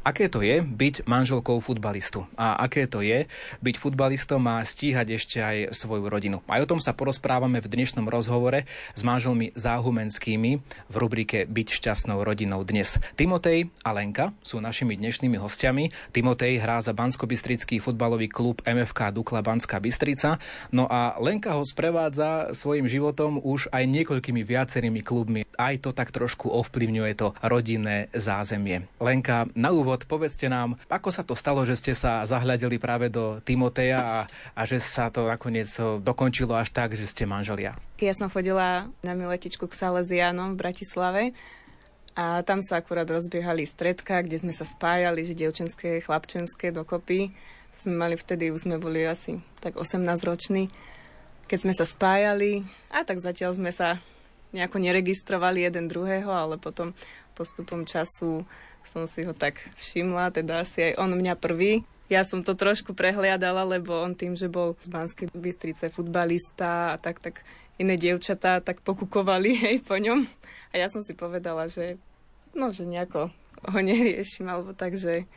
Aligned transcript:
Aké 0.00 0.32
to 0.32 0.40
je 0.40 0.64
byť 0.64 1.04
manželkou 1.04 1.60
futbalistu? 1.60 2.24
A 2.32 2.56
aké 2.56 2.88
to 2.88 3.04
je 3.04 3.28
byť 3.60 3.74
futbalistom 3.76 4.40
a 4.48 4.64
stíhať 4.64 5.12
ešte 5.12 5.36
aj 5.44 5.76
svoju 5.76 6.08
rodinu? 6.08 6.40
Aj 6.48 6.56
o 6.56 6.64
tom 6.64 6.80
sa 6.80 6.96
porozprávame 6.96 7.60
v 7.60 7.68
dnešnom 7.68 8.08
rozhovore 8.08 8.64
s 8.96 9.04
manželmi 9.04 9.52
záhumenskými 9.52 10.50
v 10.88 10.94
rubrike 10.96 11.44
Byť 11.44 11.68
šťastnou 11.76 12.16
rodinou 12.24 12.64
dnes. 12.64 12.96
Timotej 13.12 13.68
a 13.84 13.92
Lenka 13.92 14.32
sú 14.40 14.56
našimi 14.64 14.96
dnešnými 14.96 15.36
hostiami. 15.36 15.92
Timotej 16.16 16.64
hrá 16.64 16.80
za 16.80 16.96
Banskobystrický 16.96 17.76
futbalový 17.84 18.32
klub 18.32 18.64
MFK 18.64 19.12
Dukla 19.12 19.44
Banská 19.44 19.84
Bystrica. 19.84 20.40
No 20.72 20.88
a 20.88 21.20
Lenka 21.20 21.52
ho 21.52 21.60
sprevádza 21.60 22.56
svojim 22.56 22.88
životom 22.88 23.36
už 23.36 23.68
aj 23.68 23.84
niekoľkými 23.84 24.48
viacerými 24.48 25.04
klubmi. 25.04 25.44
Aj 25.60 25.76
to 25.76 25.92
tak 25.92 26.08
trošku 26.08 26.48
ovplyvňuje 26.48 27.12
to 27.20 27.36
rodinné 27.44 28.08
zázemie. 28.16 28.88
Lenka, 28.96 29.44
na 29.52 29.68
úvod 29.76 29.89
úvod, 29.90 30.06
povedzte 30.06 30.46
nám, 30.46 30.78
ako 30.86 31.10
sa 31.10 31.26
to 31.26 31.34
stalo, 31.34 31.66
že 31.66 31.74
ste 31.74 31.98
sa 31.98 32.22
zahľadili 32.22 32.78
práve 32.78 33.10
do 33.10 33.42
Timoteja 33.42 33.98
a, 33.98 34.18
a 34.54 34.62
že 34.62 34.78
sa 34.78 35.10
to 35.10 35.26
nakoniec 35.26 35.66
dokončilo 35.98 36.54
až 36.54 36.70
tak, 36.70 36.94
že 36.94 37.10
ste 37.10 37.26
manželia. 37.26 37.74
Ja 37.98 38.14
som 38.14 38.30
chodila 38.30 38.86
na 39.02 39.12
miletičku 39.18 39.66
k 39.66 39.74
Salesianom 39.74 40.54
v 40.54 40.60
Bratislave 40.62 41.22
a 42.14 42.46
tam 42.46 42.62
sa 42.62 42.78
akurát 42.78 43.10
rozbiehali 43.10 43.66
stredka, 43.66 44.22
kde 44.22 44.38
sme 44.38 44.54
sa 44.54 44.62
spájali, 44.62 45.26
že 45.26 45.34
dievčenské, 45.34 46.06
chlapčenské 46.06 46.70
dokopy. 46.70 47.34
To 47.74 47.78
sme 47.90 47.98
mali 47.98 48.14
vtedy, 48.14 48.54
už 48.54 48.70
sme 48.70 48.78
boli 48.78 49.02
asi 49.02 49.42
tak 49.58 49.74
18 49.74 50.06
roční, 50.22 50.70
keď 51.50 51.58
sme 51.66 51.74
sa 51.74 51.82
spájali 51.82 52.62
a 52.94 53.02
tak 53.02 53.18
zatiaľ 53.18 53.58
sme 53.58 53.74
sa 53.74 53.98
nejako 54.54 54.78
neregistrovali 54.78 55.66
jeden 55.66 55.90
druhého, 55.90 56.30
ale 56.30 56.62
potom 56.62 56.94
postupom 57.34 57.82
času 57.82 58.46
som 58.88 59.04
si 59.04 59.24
ho 59.24 59.32
tak 59.36 59.60
všimla, 59.76 60.32
teda 60.32 60.64
asi 60.64 60.92
aj 60.92 61.00
on 61.00 61.12
mňa 61.16 61.34
prvý. 61.36 61.84
Ja 62.10 62.26
som 62.26 62.42
to 62.42 62.58
trošku 62.58 62.90
prehliadala, 62.90 63.62
lebo 63.62 63.94
on 63.94 64.18
tým, 64.18 64.34
že 64.34 64.50
bol 64.50 64.74
z 64.82 64.90
Banskej 64.90 65.30
Bystrice 65.30 65.94
futbalista 65.94 66.92
a 66.92 66.96
tak, 66.98 67.22
tak 67.22 67.46
iné 67.78 67.94
dievčatá 67.94 68.58
tak 68.60 68.82
pokukovali 68.82 69.50
hej, 69.64 69.76
po 69.86 69.94
ňom. 69.96 70.26
A 70.70 70.74
ja 70.76 70.90
som 70.90 71.00
si 71.06 71.14
povedala, 71.14 71.70
že 71.70 71.96
no, 72.52 72.74
že 72.74 72.82
nejako 72.82 73.30
ho 73.60 73.78
neriešim, 73.78 74.48
alebo 74.48 74.74
tak, 74.74 74.98
že, 74.98 75.28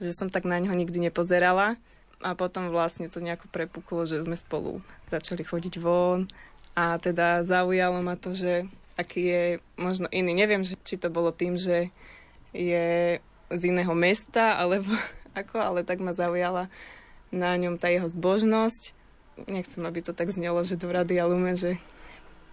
že 0.00 0.10
som 0.16 0.32
tak 0.32 0.48
na 0.48 0.56
ňo 0.56 0.72
nikdy 0.72 0.98
nepozerala. 0.98 1.76
A 2.24 2.32
potom 2.32 2.72
vlastne 2.72 3.12
to 3.12 3.20
nejako 3.20 3.52
prepuklo, 3.52 4.08
že 4.08 4.24
sme 4.24 4.40
spolu 4.40 4.80
začali 5.12 5.44
chodiť 5.44 5.76
von 5.76 6.24
a 6.72 6.96
teda 6.96 7.44
zaujalo 7.44 8.00
ma 8.00 8.16
to, 8.16 8.32
že 8.32 8.68
aký 8.96 9.20
je 9.28 9.44
možno 9.76 10.08
iný. 10.08 10.32
Neviem, 10.32 10.64
že, 10.64 10.80
či 10.80 10.96
to 10.96 11.12
bolo 11.12 11.28
tým, 11.28 11.60
že 11.60 11.92
je 12.52 13.18
z 13.50 13.62
iného 13.62 13.94
mesta, 13.94 14.58
alebo 14.58 14.90
ako, 15.40 15.56
ale 15.58 15.80
tak 15.86 16.02
ma 16.02 16.12
zaujala 16.12 16.68
na 17.34 17.54
ňom 17.58 17.78
tá 17.78 17.90
jeho 17.90 18.06
zbožnosť. 18.06 18.94
Nechcem, 19.50 19.82
aby 19.84 20.00
to 20.00 20.16
tak 20.16 20.32
znelo, 20.32 20.64
že 20.64 20.80
do 20.80 20.88
Radia 20.88 21.28
Lumen, 21.28 21.58
že 21.58 21.76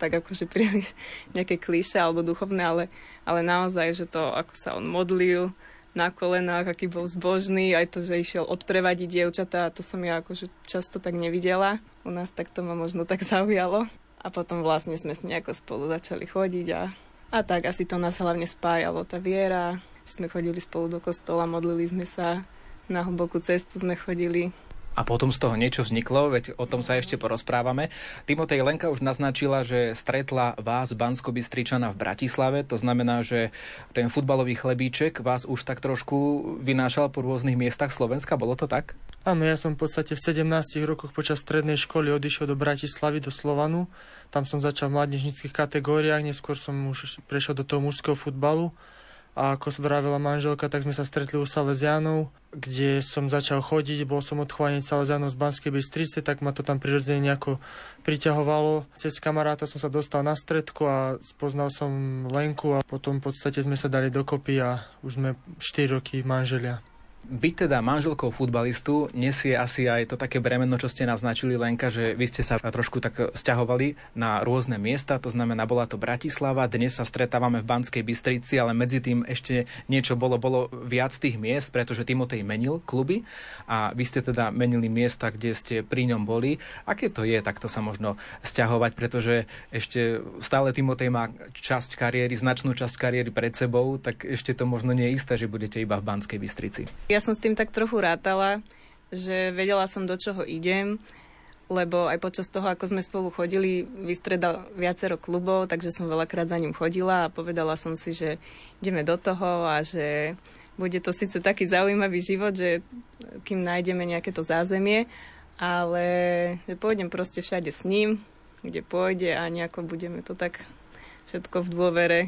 tak 0.02 0.20
akože 0.20 0.50
príliš 0.52 0.92
nejaké 1.32 1.56
klíše 1.56 1.96
alebo 1.96 2.26
duchovné, 2.26 2.60
ale, 2.60 2.84
ale 3.24 3.40
naozaj, 3.40 4.04
že 4.04 4.06
to, 4.10 4.36
ako 4.36 4.54
sa 4.58 4.76
on 4.76 4.84
modlil 4.84 5.56
na 5.94 6.10
kolenách, 6.10 6.74
aký 6.74 6.90
bol 6.90 7.06
zbožný, 7.06 7.78
aj 7.78 7.94
to, 7.94 8.00
že 8.02 8.18
išiel 8.18 8.44
odprevadiť 8.50 9.08
dievčatá, 9.08 9.70
to 9.70 9.86
som 9.86 10.02
ja 10.02 10.20
akože 10.20 10.50
často 10.66 10.98
tak 10.98 11.14
nevidela. 11.14 11.78
U 12.02 12.10
nás 12.10 12.34
tak 12.34 12.50
to 12.50 12.66
ma 12.66 12.74
možno 12.74 13.06
tak 13.06 13.22
zaujalo. 13.32 13.88
A 14.24 14.32
potom 14.32 14.64
vlastne 14.64 14.96
sme 14.96 15.14
s 15.14 15.22
nejako 15.22 15.52
spolu 15.52 15.88
začali 15.92 16.24
chodiť 16.24 16.68
a, 16.74 16.92
a 17.34 17.42
tak 17.42 17.66
asi 17.66 17.90
to 17.90 17.98
nás 17.98 18.22
hlavne 18.22 18.46
spájalo, 18.46 19.10
tá 19.10 19.18
viera, 19.18 19.82
sme 20.06 20.30
chodili 20.30 20.62
spolu 20.62 20.86
do 20.86 21.00
kostola, 21.02 21.50
modlili 21.50 21.90
sme 21.90 22.06
sa, 22.06 22.46
na 22.86 23.02
hlbokú 23.02 23.42
cestu 23.42 23.82
sme 23.82 23.98
chodili. 23.98 24.54
A 24.94 25.02
potom 25.02 25.34
z 25.34 25.42
toho 25.42 25.58
niečo 25.58 25.82
vzniklo, 25.82 26.30
veď 26.30 26.54
o 26.62 26.70
tom 26.70 26.86
sa 26.86 27.02
ešte 27.02 27.18
porozprávame. 27.18 27.90
Timotej 28.30 28.62
Lenka 28.62 28.94
už 28.94 29.02
naznačila, 29.02 29.66
že 29.66 29.98
stretla 29.98 30.54
vás 30.62 30.94
bansko 30.94 31.34
v 31.34 31.98
Bratislave, 31.98 32.62
to 32.62 32.78
znamená, 32.78 33.26
že 33.26 33.50
ten 33.98 34.14
futbalový 34.14 34.54
chlebíček 34.54 35.26
vás 35.26 35.50
už 35.50 35.66
tak 35.66 35.82
trošku 35.82 36.58
vynášal 36.62 37.10
po 37.10 37.26
rôznych 37.26 37.58
miestach 37.58 37.90
Slovenska, 37.90 38.38
bolo 38.38 38.54
to 38.54 38.70
tak? 38.70 38.94
Áno, 39.26 39.48
ja 39.48 39.56
som 39.56 39.74
v 39.74 39.88
podstate 39.88 40.14
v 40.14 40.22
17 40.22 40.46
rokoch 40.84 41.16
počas 41.16 41.42
strednej 41.42 41.80
školy 41.80 42.12
odišiel 42.12 42.44
do 42.44 42.60
Bratislavy, 42.60 43.24
do 43.24 43.32
Slovanu. 43.32 43.88
Tam 44.30 44.44
som 44.44 44.60
začal 44.60 44.92
v 44.92 45.00
mladnežnických 45.00 45.56
kategóriách, 45.56 46.22
neskôr 46.22 46.60
som 46.60 46.76
už 46.92 47.24
prešiel 47.26 47.56
do 47.56 47.64
toho 47.64 47.80
mužského 47.80 48.20
futbalu 48.20 48.76
a 49.34 49.58
ako 49.58 49.74
vravila 49.82 50.22
manželka, 50.22 50.70
tak 50.70 50.86
sme 50.86 50.94
sa 50.94 51.02
stretli 51.02 51.42
u 51.42 51.46
Salesianov, 51.50 52.30
kde 52.54 53.02
som 53.02 53.26
začal 53.26 53.66
chodiť, 53.66 54.06
bol 54.06 54.22
som 54.22 54.38
odchovaný 54.38 54.86
Salesianov 54.86 55.34
z 55.34 55.42
Banskej 55.42 55.72
Bystrice, 55.74 56.22
tak 56.22 56.46
ma 56.46 56.54
to 56.54 56.62
tam 56.62 56.78
prirodzene 56.78 57.26
nejako 57.26 57.58
priťahovalo. 58.06 58.86
Cez 58.94 59.18
kamaráta 59.18 59.66
som 59.66 59.82
sa 59.82 59.90
dostal 59.90 60.22
na 60.22 60.38
stredku 60.38 60.86
a 60.86 60.98
spoznal 61.26 61.74
som 61.74 61.90
Lenku 62.30 62.78
a 62.78 62.86
potom 62.86 63.18
v 63.18 63.34
podstate 63.34 63.66
sme 63.66 63.74
sa 63.74 63.90
dali 63.90 64.14
dokopy 64.14 64.62
a 64.62 64.86
už 65.02 65.18
sme 65.18 65.30
4 65.58 65.98
roky 65.98 66.22
manželia. 66.22 66.93
Byť 67.24 67.66
teda 67.66 67.80
manželkou 67.80 68.36
futbalistu 68.36 69.08
nesie 69.16 69.56
asi 69.56 69.88
aj 69.88 70.12
to 70.12 70.16
také 70.20 70.44
bremeno, 70.44 70.76
čo 70.76 70.92
ste 70.92 71.08
naznačili, 71.08 71.56
Lenka, 71.56 71.88
že 71.88 72.20
vy 72.20 72.28
ste 72.28 72.44
sa 72.44 72.60
trošku 72.60 73.00
tak 73.00 73.32
stiahovali 73.32 73.96
na 74.12 74.44
rôzne 74.44 74.76
miesta, 74.76 75.16
to 75.24 75.32
znamená, 75.32 75.64
bola 75.64 75.88
to 75.88 75.96
Bratislava, 75.96 76.68
dnes 76.68 77.00
sa 77.00 77.08
stretávame 77.08 77.64
v 77.64 77.70
Banskej 77.72 78.04
Bystrici, 78.04 78.60
ale 78.60 78.76
medzi 78.76 79.00
tým 79.00 79.24
ešte 79.24 79.72
niečo 79.88 80.20
bolo, 80.20 80.36
bolo 80.36 80.68
viac 80.84 81.16
tých 81.16 81.40
miest, 81.40 81.72
pretože 81.72 82.04
Timotej 82.04 82.44
menil 82.44 82.84
kluby 82.84 83.24
a 83.72 83.96
vy 83.96 84.04
ste 84.04 84.20
teda 84.20 84.52
menili 84.52 84.92
miesta, 84.92 85.32
kde 85.32 85.56
ste 85.56 85.80
pri 85.80 86.12
ňom 86.12 86.28
boli. 86.28 86.60
Aké 86.84 87.08
to 87.08 87.24
je 87.24 87.40
takto 87.40 87.72
sa 87.72 87.80
možno 87.80 88.20
stiahovať, 88.44 88.92
pretože 89.00 89.48
ešte 89.72 90.20
stále 90.44 90.76
Timotej 90.76 91.08
má 91.08 91.32
časť 91.56 91.96
kariéry, 91.96 92.36
značnú 92.36 92.76
časť 92.76 93.00
kariéry 93.00 93.32
pred 93.32 93.56
sebou, 93.56 93.96
tak 93.96 94.28
ešte 94.28 94.52
to 94.52 94.68
možno 94.68 94.92
nie 94.92 95.08
je 95.08 95.16
isté, 95.16 95.40
že 95.40 95.48
budete 95.48 95.80
iba 95.80 95.96
v 95.96 96.08
Banskej 96.12 96.36
Bystrici. 96.36 96.84
Ja 97.14 97.22
som 97.22 97.38
s 97.38 97.44
tým 97.46 97.54
tak 97.54 97.70
trochu 97.70 98.02
rátala, 98.02 98.66
že 99.14 99.54
vedela 99.54 99.86
som, 99.86 100.10
do 100.10 100.18
čoho 100.18 100.42
idem, 100.42 100.98
lebo 101.70 102.10
aj 102.10 102.18
počas 102.18 102.50
toho, 102.50 102.66
ako 102.66 102.90
sme 102.90 103.06
spolu 103.06 103.30
chodili, 103.30 103.86
vystredal 103.86 104.66
viacero 104.74 105.22
klubov, 105.22 105.70
takže 105.70 105.94
som 105.94 106.10
veľakrát 106.10 106.50
za 106.50 106.58
ním 106.58 106.74
chodila 106.74 107.30
a 107.30 107.34
povedala 107.34 107.78
som 107.78 107.94
si, 107.94 108.18
že 108.18 108.42
ideme 108.82 109.06
do 109.06 109.14
toho 109.14 109.70
a 109.70 109.86
že 109.86 110.34
bude 110.74 110.98
to 111.06 111.14
síce 111.14 111.38
taký 111.38 111.70
zaujímavý 111.70 112.18
život, 112.18 112.58
že 112.58 112.82
kým 113.46 113.62
nájdeme 113.62 114.10
nejaké 114.10 114.34
to 114.34 114.42
zázemie, 114.42 115.06
ale 115.62 116.06
že 116.66 116.74
pôjdem 116.82 117.14
proste 117.14 117.46
všade 117.46 117.70
s 117.70 117.86
ním, 117.86 118.26
kde 118.66 118.82
pôjde 118.82 119.38
a 119.38 119.46
nejako 119.54 119.86
budeme 119.86 120.26
to 120.26 120.34
tak 120.34 120.66
všetko 121.30 121.62
v 121.62 121.70
dôvere 121.70 122.20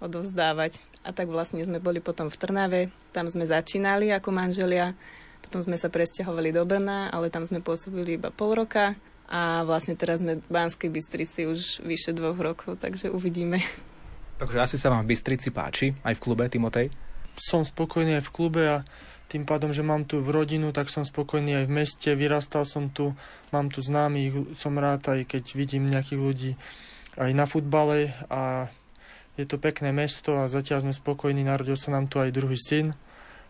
odovzdávať. 0.00 0.80
A 1.04 1.12
tak 1.12 1.28
vlastne 1.28 1.60
sme 1.60 1.84
boli 1.84 2.00
potom 2.00 2.32
v 2.32 2.36
Trnave, 2.40 2.80
tam 3.12 3.28
sme 3.28 3.44
začínali 3.44 4.08
ako 4.08 4.32
manželia, 4.32 4.96
potom 5.44 5.60
sme 5.60 5.76
sa 5.76 5.92
presťahovali 5.92 6.50
do 6.56 6.64
Brna, 6.64 7.12
ale 7.12 7.28
tam 7.28 7.44
sme 7.44 7.60
pôsobili 7.60 8.16
iba 8.16 8.32
pol 8.32 8.56
roka 8.56 8.96
a 9.28 9.64
vlastne 9.68 9.96
teraz 9.96 10.24
sme 10.24 10.40
v 10.40 10.48
Banskej 10.48 10.88
Bystrici 10.88 11.44
už 11.44 11.84
vyše 11.84 12.16
dvoch 12.16 12.36
rokov, 12.40 12.80
takže 12.80 13.12
uvidíme. 13.12 13.60
Takže 14.40 14.58
asi 14.64 14.76
sa 14.80 14.90
vám 14.90 15.04
v 15.04 15.14
Bystrici 15.14 15.52
páči, 15.52 15.92
aj 16.02 16.16
v 16.16 16.22
klube 16.24 16.48
Timotej? 16.48 16.88
Som 17.36 17.62
spokojný 17.62 18.18
aj 18.18 18.24
v 18.24 18.34
klube 18.34 18.62
a 18.64 18.82
tým 19.28 19.44
pádom, 19.44 19.72
že 19.72 19.84
mám 19.84 20.04
tu 20.04 20.20
v 20.20 20.32
rodinu, 20.32 20.72
tak 20.72 20.92
som 20.92 21.04
spokojný 21.04 21.64
aj 21.64 21.64
v 21.68 21.74
meste, 21.84 22.10
vyrastal 22.12 22.64
som 22.68 22.88
tu, 22.92 23.12
mám 23.52 23.68
tu 23.68 23.80
známych, 23.80 24.56
som 24.56 24.76
rád 24.76 25.06
aj 25.12 25.28
keď 25.28 25.44
vidím 25.54 25.88
nejakých 25.88 26.20
ľudí 26.20 26.50
aj 27.14 27.30
na 27.30 27.46
futbale 27.46 28.10
a 28.26 28.68
je 29.34 29.46
to 29.46 29.58
pekné 29.58 29.90
mesto 29.90 30.38
a 30.38 30.46
zatiaľ 30.46 30.86
sme 30.86 30.94
spokojní, 30.94 31.42
narodil 31.42 31.74
sa 31.74 31.90
nám 31.90 32.06
tu 32.06 32.22
aj 32.22 32.30
druhý 32.30 32.54
syn, 32.54 32.94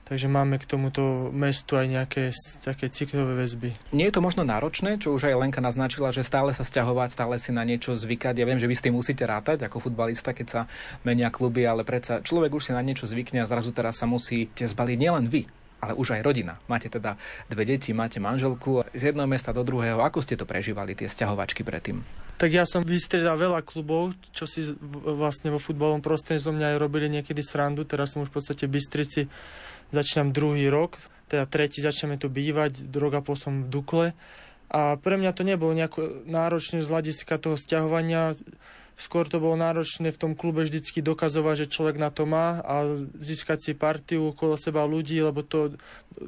takže 0.08 0.28
máme 0.28 0.56
k 0.60 0.68
tomuto 0.68 1.28
mestu 1.32 1.76
aj 1.76 1.86
nejaké 1.88 2.22
také 2.60 2.88
citlové 2.88 3.44
väzby. 3.44 3.76
Nie 3.92 4.08
je 4.08 4.16
to 4.16 4.24
možno 4.24 4.44
náročné, 4.44 5.00
čo 5.00 5.12
už 5.12 5.28
aj 5.28 5.36
Lenka 5.36 5.60
naznačila, 5.64 6.12
že 6.12 6.24
stále 6.24 6.56
sa 6.56 6.64
stiahovať, 6.64 7.12
stále 7.12 7.36
si 7.36 7.52
na 7.52 7.64
niečo 7.64 7.96
zvykať. 7.96 8.36
Ja 8.36 8.48
viem, 8.48 8.60
že 8.60 8.68
vy 8.68 8.76
s 8.76 8.84
tým 8.84 8.96
musíte 8.96 9.24
rátať 9.24 9.64
ako 9.68 9.84
futbalista, 9.84 10.32
keď 10.32 10.46
sa 10.48 10.60
menia 11.04 11.28
kluby, 11.28 11.64
ale 11.68 11.84
predsa 11.84 12.24
človek 12.24 12.52
už 12.52 12.68
si 12.68 12.72
na 12.72 12.84
niečo 12.84 13.04
zvykne 13.04 13.44
a 13.44 13.48
zrazu 13.48 13.72
teraz 13.72 14.00
sa 14.00 14.08
musíte 14.08 14.64
zbaliť 14.64 14.98
nielen 15.00 15.28
vy, 15.28 15.44
ale 15.84 15.92
už 15.92 16.16
aj 16.16 16.24
rodina. 16.24 16.56
Máte 16.64 16.88
teda 16.88 17.20
dve 17.52 17.68
deti, 17.68 17.92
máte 17.92 18.16
manželku 18.16 18.80
z 18.96 19.12
jedného 19.12 19.28
mesta 19.28 19.52
do 19.52 19.60
druhého. 19.60 20.00
Ako 20.00 20.24
ste 20.24 20.40
to 20.40 20.48
prežívali, 20.48 20.96
tie 20.96 21.04
sťahovačky 21.04 21.60
predtým? 21.60 22.00
Tak 22.40 22.50
ja 22.50 22.64
som 22.64 22.82
vystredal 22.82 23.36
veľa 23.36 23.60
klubov, 23.62 24.16
čo 24.32 24.48
si 24.48 24.64
vlastne 25.04 25.52
vo 25.52 25.60
futbalovom 25.62 26.02
prostredí 26.02 26.42
zo 26.42 26.50
mňa 26.50 26.74
aj 26.74 26.78
robili 26.80 27.06
niekedy 27.06 27.44
srandu. 27.44 27.84
Teraz 27.84 28.16
som 28.16 28.24
už 28.24 28.32
v 28.32 28.36
podstate 28.40 28.64
v 28.66 28.80
Bystrici, 28.80 29.20
začínam 29.92 30.34
druhý 30.34 30.66
rok, 30.72 30.98
teda 31.28 31.46
tretí 31.46 31.78
začneme 31.84 32.18
tu 32.18 32.26
bývať, 32.26 32.90
rok 32.96 33.20
a 33.20 33.22
som 33.36 33.64
v 33.64 33.70
Dukle 33.70 34.08
A 34.68 34.98
pre 34.98 35.14
mňa 35.14 35.30
to 35.30 35.46
nebolo 35.46 35.70
nejako 35.70 36.26
náročné 36.26 36.82
z 36.82 36.90
hľadiska 36.90 37.38
toho 37.38 37.54
stiahovania. 37.54 38.34
Skôr 38.94 39.26
to 39.26 39.42
bolo 39.42 39.58
náročné 39.58 40.14
v 40.14 40.20
tom 40.20 40.32
klube 40.38 40.62
vždycky 40.62 41.02
dokazovať, 41.02 41.66
že 41.66 41.72
človek 41.74 41.98
na 41.98 42.14
to 42.14 42.30
má 42.30 42.62
a 42.62 42.94
získať 43.18 43.58
si 43.58 43.72
partiu 43.74 44.30
okolo 44.30 44.54
seba 44.54 44.86
ľudí, 44.86 45.18
lebo 45.18 45.42
to 45.42 45.74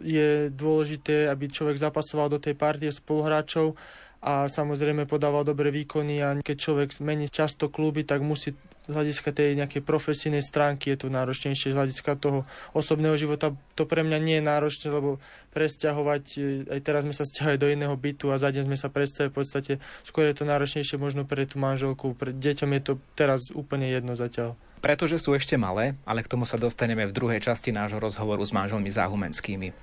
je 0.03 0.51
dôležité, 0.51 1.31
aby 1.31 1.47
človek 1.47 1.79
zapasoval 1.79 2.27
do 2.27 2.43
tej 2.43 2.59
partie 2.59 2.91
spoluhráčov 2.91 3.79
a 4.23 4.49
samozrejme 4.49 5.09
podával 5.09 5.45
dobré 5.47 5.69
výkony 5.71 6.21
a 6.25 6.29
keď 6.41 6.57
človek 6.57 6.89
mení 7.05 7.29
často 7.31 7.69
kluby, 7.69 8.03
tak 8.03 8.25
musí 8.25 8.57
z 8.87 8.95
hľadiska 8.95 9.35
tej 9.35 9.59
nejakej 9.59 9.83
profesijnej 9.83 10.43
stránky 10.47 10.95
je 10.95 11.07
to 11.07 11.09
náročnejšie, 11.11 11.75
z 11.75 11.79
hľadiska 11.79 12.15
toho 12.23 12.47
osobného 12.71 13.19
života 13.19 13.51
to 13.75 13.83
pre 13.83 14.07
mňa 14.07 14.19
nie 14.23 14.39
je 14.39 14.45
náročné, 14.47 14.87
lebo 14.95 15.19
presťahovať, 15.51 16.25
e, 16.39 16.41
aj 16.71 16.81
teraz 16.87 17.03
sme 17.03 17.15
sa 17.15 17.27
stiahovali 17.27 17.59
do 17.59 17.67
iného 17.67 17.95
bytu 17.99 18.31
a 18.31 18.39
za 18.39 18.55
deň 18.55 18.71
sme 18.71 18.79
sa 18.79 18.87
presťahovali, 18.87 19.35
v 19.35 19.39
podstate 19.43 19.73
skôr 20.07 20.31
je 20.31 20.39
to 20.39 20.47
náročnejšie 20.47 21.03
možno 21.03 21.27
pre 21.27 21.51
tú 21.51 21.59
manželku, 21.59 22.15
pre 22.15 22.31
deťom 22.31 22.71
je 22.79 22.83
to 22.87 22.93
teraz 23.19 23.51
úplne 23.51 23.91
jedno 23.91 24.15
zatiaľ. 24.15 24.55
Pretože 24.79 25.19
sú 25.19 25.35
ešte 25.35 25.59
malé, 25.59 25.99
ale 26.07 26.23
k 26.23 26.31
tomu 26.31 26.47
sa 26.47 26.55
dostaneme 26.55 27.11
v 27.11 27.17
druhej 27.17 27.43
časti 27.43 27.75
nášho 27.75 27.99
rozhovoru 27.99 28.47
s 28.47 28.55
manželmi 28.55 28.87
Záhumenskými. 28.87 29.75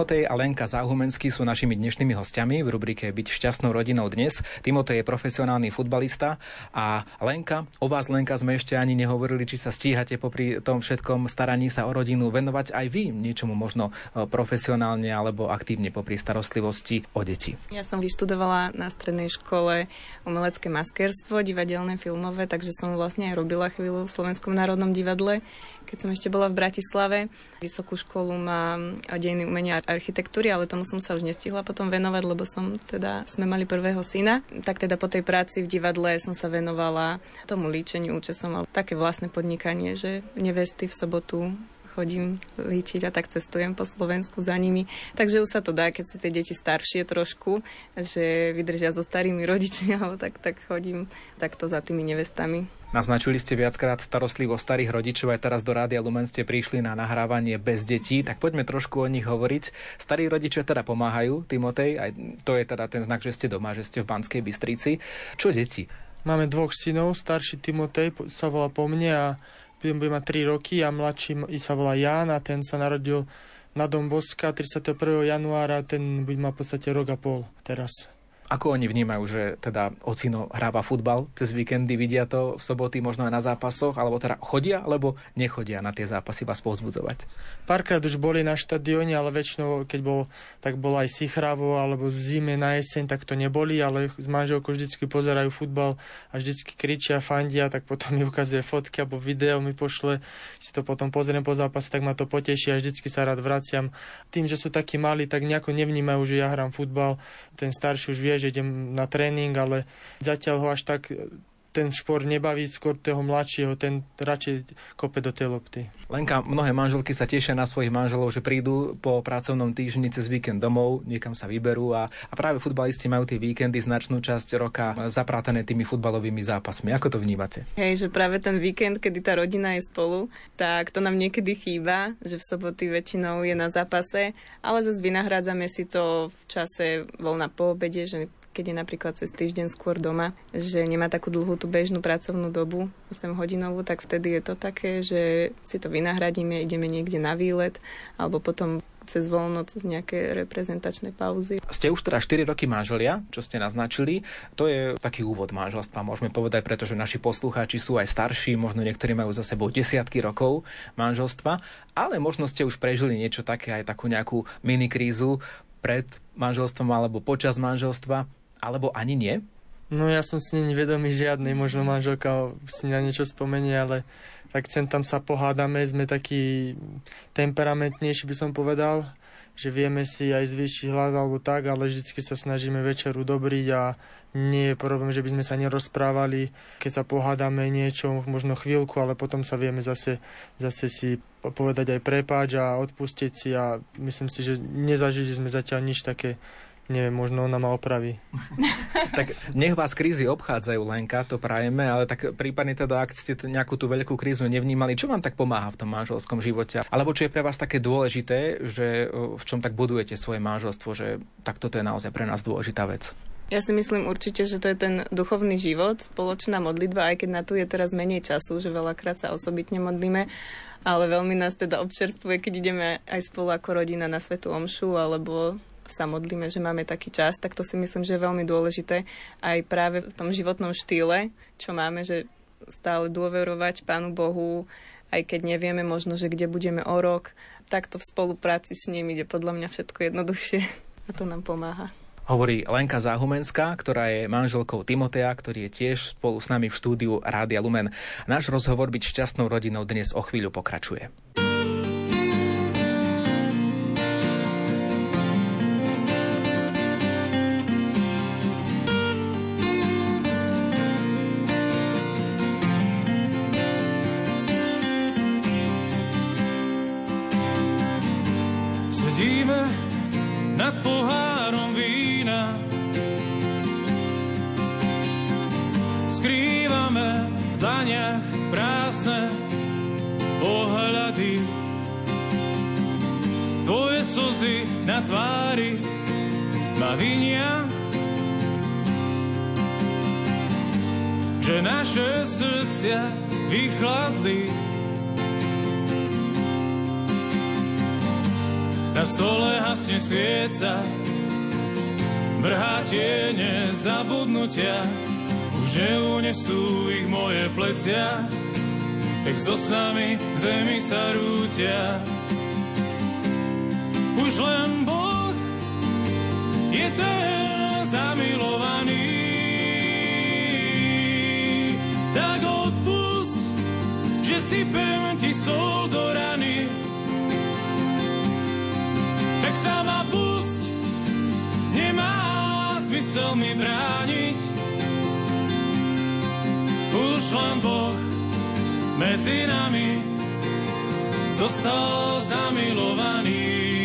Timotej 0.00 0.24
a 0.24 0.32
Lenka 0.32 0.64
Záhumenský 0.64 1.28
sú 1.28 1.44
našimi 1.44 1.76
dnešnými 1.76 2.16
hostiami 2.16 2.64
v 2.64 2.72
rubrike 2.72 3.12
Byť 3.12 3.36
šťastnou 3.36 3.68
rodinou 3.68 4.08
dnes. 4.08 4.40
Timotej 4.64 4.96
je 4.96 5.04
profesionálny 5.04 5.68
futbalista 5.68 6.40
a 6.72 7.04
Lenka, 7.20 7.68
o 7.84 7.86
vás 7.92 8.08
Lenka 8.08 8.32
sme 8.40 8.56
ešte 8.56 8.80
ani 8.80 8.96
nehovorili, 8.96 9.44
či 9.44 9.60
sa 9.60 9.68
stíhate 9.68 10.16
popri 10.16 10.56
tom 10.64 10.80
všetkom 10.80 11.28
staraní 11.28 11.68
sa 11.68 11.84
o 11.84 11.92
rodinu 11.92 12.32
venovať 12.32 12.72
aj 12.72 12.86
vy 12.88 13.12
niečomu 13.12 13.52
možno 13.52 13.92
e, 14.16 14.24
profesionálne 14.24 15.12
alebo 15.12 15.52
aktívne 15.52 15.92
popri 15.92 16.16
starostlivosti 16.16 17.04
o 17.12 17.20
deti. 17.20 17.60
Ja 17.68 17.84
som 17.84 18.00
vyštudovala 18.00 18.72
na 18.72 18.88
strednej 18.88 19.28
škole 19.28 19.84
umelecké 20.24 20.72
maskerstvo, 20.72 21.44
divadelné, 21.44 22.00
filmové, 22.00 22.48
takže 22.48 22.72
som 22.72 22.96
vlastne 22.96 23.28
aj 23.28 23.36
robila 23.36 23.68
chvíľu 23.68 24.08
v 24.08 24.14
Slovenskom 24.16 24.56
národnom 24.56 24.96
divadle 24.96 25.44
keď 25.90 25.98
som 26.06 26.10
ešte 26.14 26.30
bola 26.30 26.46
v 26.46 26.54
Bratislave. 26.62 27.18
Vysokú 27.58 27.98
školu 27.98 28.38
mám 28.38 29.02
dejiny 29.10 29.42
umenia 29.42 29.82
architektúry, 29.82 30.54
ale 30.54 30.70
tomu 30.70 30.86
som 30.86 31.02
sa 31.02 31.18
už 31.18 31.26
nestihla 31.26 31.66
potom 31.66 31.90
venovať, 31.90 32.22
lebo 32.22 32.46
som 32.46 32.78
teda, 32.86 33.26
sme 33.26 33.50
mali 33.50 33.66
prvého 33.66 33.98
syna. 34.06 34.46
Tak 34.62 34.86
teda 34.86 34.94
po 34.94 35.10
tej 35.10 35.26
práci 35.26 35.66
v 35.66 35.70
divadle 35.70 36.14
som 36.22 36.30
sa 36.30 36.46
venovala 36.46 37.18
tomu 37.50 37.66
líčeniu, 37.66 38.22
čo 38.22 38.30
som 38.38 38.54
mal 38.54 38.70
také 38.70 38.94
vlastné 38.94 39.26
podnikanie, 39.26 39.98
že 39.98 40.22
nevesty 40.38 40.86
v 40.86 40.94
sobotu 40.94 41.50
chodím 42.00 42.40
líčiť 42.56 43.04
a 43.04 43.10
tak 43.12 43.28
cestujem 43.28 43.76
po 43.76 43.84
Slovensku 43.84 44.40
za 44.40 44.56
nimi. 44.56 44.88
Takže 45.20 45.44
už 45.44 45.52
sa 45.52 45.60
to 45.60 45.76
dá, 45.76 45.92
keď 45.92 46.04
sú 46.08 46.16
tie 46.16 46.32
deti 46.32 46.56
staršie 46.56 47.04
trošku, 47.04 47.60
že 48.00 48.56
vydržia 48.56 48.96
so 48.96 49.04
starými 49.04 49.44
rodičmi, 49.44 49.92
alebo 50.00 50.16
tak, 50.16 50.40
tak 50.40 50.56
chodím 50.64 51.12
takto 51.36 51.68
za 51.68 51.84
tými 51.84 52.00
nevestami. 52.08 52.64
Naznačili 52.90 53.38
ste 53.38 53.54
viackrát 53.54 54.02
starostlivo 54.02 54.58
starých 54.58 54.90
rodičov, 54.90 55.30
aj 55.30 55.46
teraz 55.46 55.60
do 55.62 55.70
Rádia 55.70 56.02
Lumen 56.02 56.26
ste 56.26 56.42
prišli 56.42 56.82
na 56.82 56.98
nahrávanie 56.98 57.54
bez 57.54 57.86
detí, 57.86 58.26
tak 58.26 58.42
poďme 58.42 58.66
trošku 58.66 59.06
o 59.06 59.06
nich 59.06 59.22
hovoriť. 59.22 59.70
Starí 59.94 60.26
rodičia 60.26 60.66
teda 60.66 60.82
pomáhajú, 60.82 61.46
Timotej, 61.46 62.02
aj 62.02 62.10
to 62.42 62.58
je 62.58 62.64
teda 62.66 62.90
ten 62.90 63.06
znak, 63.06 63.22
že 63.22 63.30
ste 63.30 63.46
doma, 63.46 63.78
že 63.78 63.86
ste 63.86 64.02
v 64.02 64.10
Banskej 64.10 64.42
Bystrici. 64.42 64.98
Čo 65.38 65.54
deti? 65.54 65.86
Máme 66.26 66.50
dvoch 66.50 66.74
synov, 66.74 67.14
starší 67.14 67.62
Timotej 67.62 68.10
sa 68.26 68.50
volá 68.50 68.66
po 68.66 68.90
mne 68.90 69.10
a 69.14 69.26
bude 69.80 70.12
mať 70.12 70.44
3 70.44 70.52
roky 70.52 70.84
a 70.84 70.92
mladší 70.92 71.48
sa 71.56 71.72
volá 71.72 71.96
Ján 71.96 72.28
a 72.28 72.38
ten 72.44 72.60
sa 72.60 72.76
narodil 72.76 73.24
na 73.72 73.88
Dom 73.88 74.12
Boska 74.12 74.52
31. 74.52 75.24
januára, 75.24 75.80
ten 75.86 76.28
bude 76.28 76.36
mať 76.36 76.52
v 76.52 76.58
podstate 76.60 76.88
rok 76.92 77.08
a 77.08 77.16
pol 77.16 77.48
teraz. 77.64 78.10
Ako 78.50 78.74
oni 78.74 78.90
vnímajú, 78.90 79.22
že 79.30 79.42
teda 79.62 79.94
ocino 80.02 80.50
hráva 80.50 80.82
futbal 80.82 81.30
cez 81.38 81.54
víkendy, 81.54 81.94
vidia 81.94 82.26
to 82.26 82.58
v 82.58 82.62
soboty 82.66 82.98
možno 82.98 83.30
aj 83.30 83.32
na 83.38 83.38
zápasoch, 83.38 83.94
alebo 83.94 84.18
teda 84.18 84.42
chodia, 84.42 84.82
alebo 84.82 85.14
nechodia 85.38 85.78
na 85.78 85.94
tie 85.94 86.02
zápasy 86.10 86.42
vás 86.42 86.58
povzbudzovať? 86.58 87.30
Párkrát 87.70 88.02
už 88.02 88.18
boli 88.18 88.42
na 88.42 88.58
štadióne, 88.58 89.14
ale 89.14 89.30
väčšinou, 89.30 89.86
keď 89.86 90.00
bol, 90.02 90.20
tak 90.58 90.82
bol 90.82 90.98
aj 90.98 91.14
Sichravo, 91.14 91.78
alebo 91.78 92.10
v 92.10 92.18
zime 92.18 92.58
na 92.58 92.74
jeseň, 92.82 93.06
tak 93.06 93.22
to 93.22 93.38
neboli, 93.38 93.78
ale 93.78 94.10
s 94.18 94.26
manželkou 94.26 94.74
vždycky 94.74 95.06
pozerajú 95.06 95.54
futbal 95.54 95.94
a 96.34 96.34
vždycky 96.34 96.74
kričia, 96.74 97.22
fandia, 97.22 97.70
tak 97.70 97.86
potom 97.86 98.18
mi 98.18 98.26
ukazuje 98.26 98.66
fotky 98.66 99.06
alebo 99.06 99.22
video 99.22 99.62
mi 99.62 99.78
pošle, 99.78 100.18
si 100.58 100.74
to 100.74 100.82
potom 100.82 101.14
pozriem 101.14 101.46
po 101.46 101.54
zápase, 101.54 101.86
tak 101.86 102.02
ma 102.02 102.18
to 102.18 102.26
poteší 102.26 102.74
a 102.74 102.82
vždycky 102.82 103.06
sa 103.06 103.22
rád 103.22 103.38
vraciam. 103.38 103.94
Tým, 104.34 104.50
že 104.50 104.58
sú 104.58 104.74
takí 104.74 104.98
malí, 104.98 105.30
tak 105.30 105.46
nejako 105.46 105.70
nevnímajú, 105.70 106.26
že 106.26 106.42
ja 106.42 106.50
hrám 106.50 106.74
futbal. 106.74 107.22
Ten 107.54 107.70
starší 107.70 108.10
už 108.10 108.18
vie, 108.18 108.39
že 108.40 108.50
idem 108.50 108.96
na 108.96 109.04
tréning, 109.04 109.52
ale 109.52 109.84
zatiaľ 110.24 110.56
ho 110.64 110.68
až 110.72 110.88
tak 110.88 111.12
ten 111.70 111.94
šport 111.94 112.26
nebaví, 112.26 112.66
skôr 112.66 112.98
toho 112.98 113.22
mladšieho, 113.22 113.78
ten 113.78 114.02
radšej 114.18 114.74
kope 114.98 115.22
do 115.22 115.30
tej 115.30 115.48
lopty. 115.50 115.80
Lenka, 116.10 116.42
mnohé 116.42 116.74
manželky 116.74 117.14
sa 117.14 117.30
tešia 117.30 117.54
na 117.54 117.66
svojich 117.66 117.94
manželov, 117.94 118.34
že 118.34 118.42
prídu 118.42 118.98
po 118.98 119.22
pracovnom 119.22 119.70
týždni 119.70 120.10
cez 120.10 120.26
víkend 120.26 120.58
domov, 120.58 121.06
niekam 121.06 121.38
sa 121.38 121.46
vyberú 121.46 121.94
a, 121.94 122.10
a 122.10 122.34
práve 122.34 122.58
futbalisti 122.58 123.06
majú 123.06 123.22
tie 123.26 123.38
víkendy 123.38 123.78
značnú 123.78 124.18
časť 124.18 124.58
roka 124.58 124.98
zaprátané 125.06 125.62
tými 125.62 125.86
futbalovými 125.86 126.42
zápasmi. 126.42 126.90
Ako 126.90 127.14
to 127.14 127.22
vnímate? 127.22 127.62
Hej, 127.78 128.06
že 128.06 128.08
práve 128.10 128.42
ten 128.42 128.58
víkend, 128.58 128.98
kedy 128.98 129.22
tá 129.22 129.38
rodina 129.38 129.78
je 129.78 129.86
spolu, 129.86 130.26
tak 130.58 130.90
to 130.90 130.98
nám 130.98 131.14
niekedy 131.14 131.54
chýba, 131.54 132.18
že 132.26 132.42
v 132.42 132.46
soboty 132.46 132.90
väčšinou 132.90 133.46
je 133.46 133.54
na 133.54 133.70
zápase, 133.70 134.34
ale 134.58 134.78
zase 134.82 134.98
vynahrádzame 134.98 135.70
si 135.70 135.86
to 135.86 136.26
v 136.28 136.40
čase 136.50 136.86
voľna 137.22 137.46
po 137.46 137.78
obede, 137.78 138.10
že 138.10 138.26
keď 138.50 138.64
je 138.70 138.74
napríklad 138.74 139.14
cez 139.14 139.30
týždeň 139.30 139.70
skôr 139.70 139.96
doma, 139.96 140.34
že 140.50 140.82
nemá 140.82 141.06
takú 141.06 141.30
dlhú 141.30 141.54
tú 141.54 141.70
bežnú 141.70 142.02
pracovnú 142.02 142.50
dobu, 142.50 142.90
8 143.14 143.38
hodinovú, 143.38 143.86
tak 143.86 144.02
vtedy 144.02 144.34
je 144.38 144.42
to 144.42 144.54
také, 144.58 145.02
že 145.06 145.54
si 145.62 145.76
to 145.78 145.86
vynahradíme, 145.86 146.58
ideme 146.58 146.90
niekde 146.90 147.22
na 147.22 147.38
výlet, 147.38 147.78
alebo 148.18 148.42
potom 148.42 148.82
cez 149.10 149.26
voľno, 149.26 149.66
cez 149.66 149.82
nejaké 149.82 150.38
reprezentačné 150.46 151.10
pauzy. 151.10 151.58
Ste 151.66 151.90
už 151.90 152.06
teda 152.06 152.22
4 152.22 152.46
roky 152.46 152.70
manželia, 152.70 153.26
čo 153.34 153.42
ste 153.42 153.58
naznačili. 153.58 154.22
To 154.54 154.70
je 154.70 154.94
taký 155.02 155.26
úvod 155.26 155.50
manželstva, 155.50 156.06
môžeme 156.06 156.30
povedať, 156.30 156.62
pretože 156.62 156.94
naši 156.94 157.18
poslucháči 157.18 157.82
sú 157.82 157.98
aj 157.98 158.06
starší, 158.06 158.54
možno 158.54 158.86
niektorí 158.86 159.18
majú 159.18 159.34
za 159.34 159.42
sebou 159.42 159.66
desiatky 159.66 160.22
rokov 160.22 160.62
manželstva, 160.94 161.58
ale 161.98 162.22
možno 162.22 162.46
ste 162.46 162.62
už 162.62 162.78
prežili 162.78 163.18
niečo 163.18 163.42
také, 163.42 163.82
aj 163.82 163.90
takú 163.90 164.06
nejakú 164.06 164.46
mini 164.62 164.86
krízu 164.86 165.42
pred 165.82 166.06
manželstvom 166.38 166.86
alebo 166.94 167.18
počas 167.18 167.58
manželstva. 167.58 168.30
Alebo 168.60 168.92
ani 168.92 169.16
nie? 169.16 169.34
No 169.90 170.06
ja 170.06 170.22
som 170.22 170.38
si 170.38 170.54
nevedomý 170.54 171.10
žiadnej, 171.10 171.50
možno 171.58 171.82
manželka 171.82 172.54
si 172.70 172.86
na 172.86 173.02
niečo 173.02 173.26
spomenie, 173.26 173.74
ale 173.74 174.06
tak 174.54 174.70
sem 174.70 174.86
tam 174.86 175.02
sa 175.02 175.18
pohádame, 175.18 175.82
sme 175.82 176.06
takí 176.06 176.78
temperamentnejší, 177.34 178.22
by 178.30 178.36
som 178.38 178.50
povedal, 178.54 179.10
že 179.58 179.74
vieme 179.74 180.06
si 180.06 180.30
aj 180.30 180.46
zvýšiť 180.46 180.94
hlas 180.94 181.12
alebo 181.12 181.42
tak, 181.42 181.66
ale 181.66 181.90
vždycky 181.90 182.22
sa 182.22 182.38
snažíme 182.38 182.78
večeru 182.86 183.26
dobriť 183.26 183.66
a 183.74 183.98
nie 184.30 184.72
je 184.72 184.76
problém, 184.78 185.10
že 185.10 185.26
by 185.26 185.34
sme 185.34 185.44
sa 185.44 185.58
nerozprávali, 185.58 186.54
keď 186.78 187.02
sa 187.02 187.04
pohádame 187.04 187.66
niečo, 187.66 188.22
možno 188.30 188.54
chvíľku, 188.54 189.02
ale 189.02 189.18
potom 189.18 189.42
sa 189.42 189.58
vieme 189.58 189.82
zase, 189.82 190.22
zase 190.54 190.86
si 190.86 191.18
povedať 191.42 191.98
aj 191.98 192.00
prepáč 192.06 192.54
a 192.54 192.78
odpustiť 192.78 193.32
si 193.34 193.50
a 193.58 193.82
myslím 193.98 194.30
si, 194.30 194.46
že 194.46 194.54
nezažili 194.62 195.34
sme 195.34 195.50
zatiaľ 195.50 195.82
nič 195.82 196.06
také 196.06 196.38
neviem, 196.90 197.14
možno 197.14 197.46
ona 197.46 197.62
ma 197.62 197.70
opraví. 197.70 198.18
tak 199.18 199.32
nech 199.54 199.78
vás 199.78 199.94
krízy 199.94 200.26
obchádzajú, 200.26 200.82
Lenka, 200.82 201.22
to 201.22 201.38
prajeme, 201.38 201.86
ale 201.86 202.10
tak 202.10 202.34
prípadne 202.34 202.74
teda, 202.74 203.06
ak 203.06 203.14
ste 203.14 203.38
nejakú 203.38 203.78
tú 203.78 203.86
veľkú 203.86 204.18
krízu 204.18 204.50
nevnímali, 204.50 204.98
čo 204.98 205.06
vám 205.06 205.22
tak 205.22 205.38
pomáha 205.38 205.70
v 205.70 205.78
tom 205.86 205.88
manželskom 205.94 206.42
živote? 206.42 206.82
Alebo 206.90 207.14
čo 207.14 207.30
je 207.30 207.32
pre 207.32 207.46
vás 207.46 207.54
také 207.54 207.78
dôležité, 207.78 208.66
že 208.66 209.06
v 209.14 209.44
čom 209.46 209.62
tak 209.62 209.78
budujete 209.78 210.18
svoje 210.18 210.42
manželstvo, 210.42 210.90
že 210.92 211.22
tak 211.46 211.62
toto 211.62 211.78
je 211.78 211.86
naozaj 211.86 212.10
pre 212.10 212.26
nás 212.26 212.42
dôležitá 212.42 212.84
vec? 212.90 213.14
Ja 213.50 213.58
si 213.58 213.74
myslím 213.74 214.06
určite, 214.06 214.46
že 214.46 214.62
to 214.62 214.70
je 214.70 214.78
ten 214.78 214.94
duchovný 215.10 215.58
život, 215.58 215.98
spoločná 215.98 216.62
modlitba, 216.62 217.10
aj 217.10 217.26
keď 217.26 217.30
na 217.34 217.42
tu 217.42 217.58
je 217.58 217.66
teraz 217.66 217.90
menej 217.90 218.22
času, 218.22 218.62
že 218.62 218.70
veľakrát 218.70 219.18
sa 219.18 219.34
osobitne 219.34 219.82
modlíme, 219.82 220.30
ale 220.86 221.04
veľmi 221.10 221.34
nás 221.34 221.58
teda 221.58 221.82
občerstvuje, 221.82 222.38
keď 222.38 222.52
ideme 222.62 222.88
aj 223.10 223.26
spolu 223.26 223.50
ako 223.50 223.82
rodina 223.82 224.06
na 224.06 224.22
Svetu 224.22 224.54
Omšu 224.54 224.94
alebo 224.94 225.58
sa 225.90 226.08
modlíme, 226.08 226.48
že 226.48 226.62
máme 226.62 226.86
taký 226.86 227.10
čas, 227.12 227.36
tak 227.36 227.52
to 227.52 227.66
si 227.66 227.74
myslím, 227.76 228.06
že 228.06 228.16
je 228.16 228.24
veľmi 228.24 228.46
dôležité 228.46 229.04
aj 229.44 229.58
práve 229.66 230.06
v 230.06 230.12
tom 230.14 230.30
životnom 230.30 230.72
štýle, 230.72 231.34
čo 231.60 231.74
máme, 231.74 232.06
že 232.06 232.30
stále 232.70 233.10
dôverovať 233.10 233.82
Pánu 233.84 234.14
Bohu, 234.14 234.70
aj 235.10 235.26
keď 235.26 235.56
nevieme 235.56 235.82
možno, 235.82 236.14
že 236.14 236.30
kde 236.30 236.46
budeme 236.46 236.82
o 236.86 236.96
rok, 237.02 237.34
takto 237.70 237.98
v 237.98 238.08
spolupráci 238.08 238.74
s 238.74 238.90
ním 238.90 239.14
ide 239.14 239.26
podľa 239.26 239.54
mňa 239.58 239.68
všetko 239.70 239.98
jednoduchšie 240.10 240.60
a 241.08 241.10
to 241.14 241.26
nám 241.26 241.42
pomáha. 241.46 241.90
Hovorí 242.30 242.62
Lenka 242.62 243.02
Záhumenská, 243.02 243.74
ktorá 243.74 244.06
je 244.06 244.30
manželkou 244.30 244.86
Timotea, 244.86 245.34
ktorý 245.34 245.66
je 245.66 245.70
tiež 245.82 246.14
spolu 246.14 246.38
s 246.38 246.46
nami 246.46 246.70
v 246.70 246.78
štúdiu 246.78 247.18
Rádia 247.26 247.58
Lumen. 247.58 247.90
Náš 248.30 248.54
rozhovor 248.54 248.86
byť 248.94 249.02
šťastnou 249.02 249.50
rodinou 249.50 249.82
dnes 249.82 250.14
o 250.14 250.22
chvíľu 250.22 250.54
pokračuje. 250.54 251.10
Srdcia 292.40 293.04
vychladli. 293.52 294.48
Na 298.96 299.04
stole 299.04 299.60
hasne 299.60 300.00
svieca, 300.00 300.80
brhá 302.40 302.80
tiene 302.88 303.76
zabudnutia, 303.76 304.80
už 305.60 305.68
neunesú 305.84 306.88
ich 306.88 307.04
moje 307.12 307.44
plecia, 307.52 308.24
tak 309.24 309.36
so 309.36 309.52
snami 309.52 310.16
k 310.16 310.36
zemi 310.40 310.80
sa 310.80 311.12
rútia. 311.12 312.00
Už 314.16 314.32
len 314.40 314.88
Boh 314.88 315.36
je 316.72 316.88
ten 316.96 317.84
zamilovaný, 317.84 319.19
sypem 324.50 325.14
ti 325.22 325.30
sol 325.30 325.86
do 325.86 326.10
rany 326.10 326.66
tak 329.40 329.54
sa 329.54 329.82
ma 329.86 330.02
pusť, 330.10 330.62
nemá 331.74 332.14
zmysel 332.82 333.34
mi 333.34 333.50
brániť. 333.58 334.38
Už 336.94 337.22
len 337.34 337.56
Boh 337.64 337.98
medzi 338.94 339.48
nami, 339.48 339.98
zostal 341.34 342.22
zamilovaný. 342.22 343.79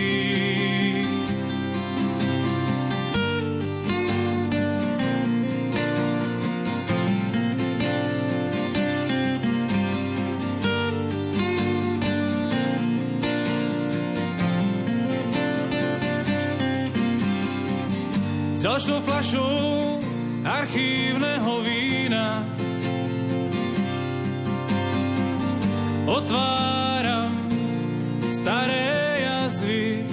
Ďalšou 18.85 19.01
flašou 19.01 19.97
archívneho 20.45 21.53
vína 21.65 22.45
otváram 26.05 27.33
staré 28.29 29.25
jazvy. 29.25 30.05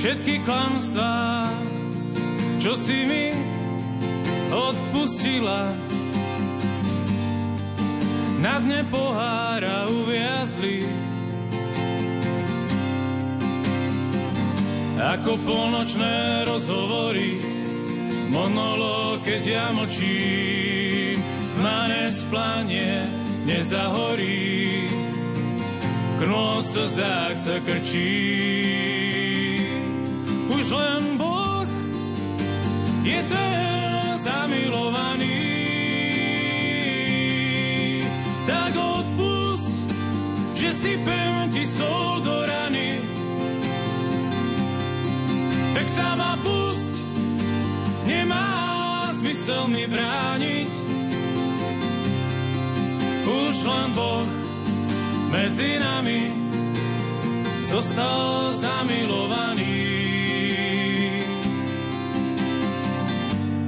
Všetky 0.00 0.48
klamstvá, 0.48 1.52
čo 2.56 2.72
si 2.72 2.96
mi 3.04 3.36
odpustila, 4.48 5.76
na 8.40 8.64
dne 8.64 8.80
pohára 8.88 9.92
uviazli. 9.92 10.97
Ako 14.98 15.38
polnočné 15.46 16.42
rozhovory, 16.42 17.38
monolo, 18.34 19.22
keď 19.22 19.42
ja 19.46 19.66
mlčím, 19.70 21.22
tma 21.54 21.86
nesplanie, 21.86 23.06
nezahorí, 23.46 24.90
knôt 26.18 26.66
slzách 26.66 27.36
sa 27.38 27.56
krčí. 27.62 28.26
Už 30.50 30.66
len 30.74 31.14
Boh 31.14 31.70
je 33.06 33.20
ten 33.22 34.18
zamilovaný, 34.18 35.38
tak 38.50 38.74
odpust, 38.74 39.70
že 40.58 40.70
si 40.74 40.92
ti 41.54 41.64
sol 41.64 42.07
tak 45.88 46.04
sa 46.04 46.12
ma 46.20 46.36
pust, 46.44 46.92
nemá 48.04 49.08
zmysel 49.16 49.72
mi 49.72 49.88
brániť. 49.88 50.68
Už 53.24 53.56
len 53.64 53.88
Boh 53.96 54.28
medzi 55.32 55.80
nami 55.80 56.28
zostal 57.64 58.52
zamilovaný. 58.60 59.80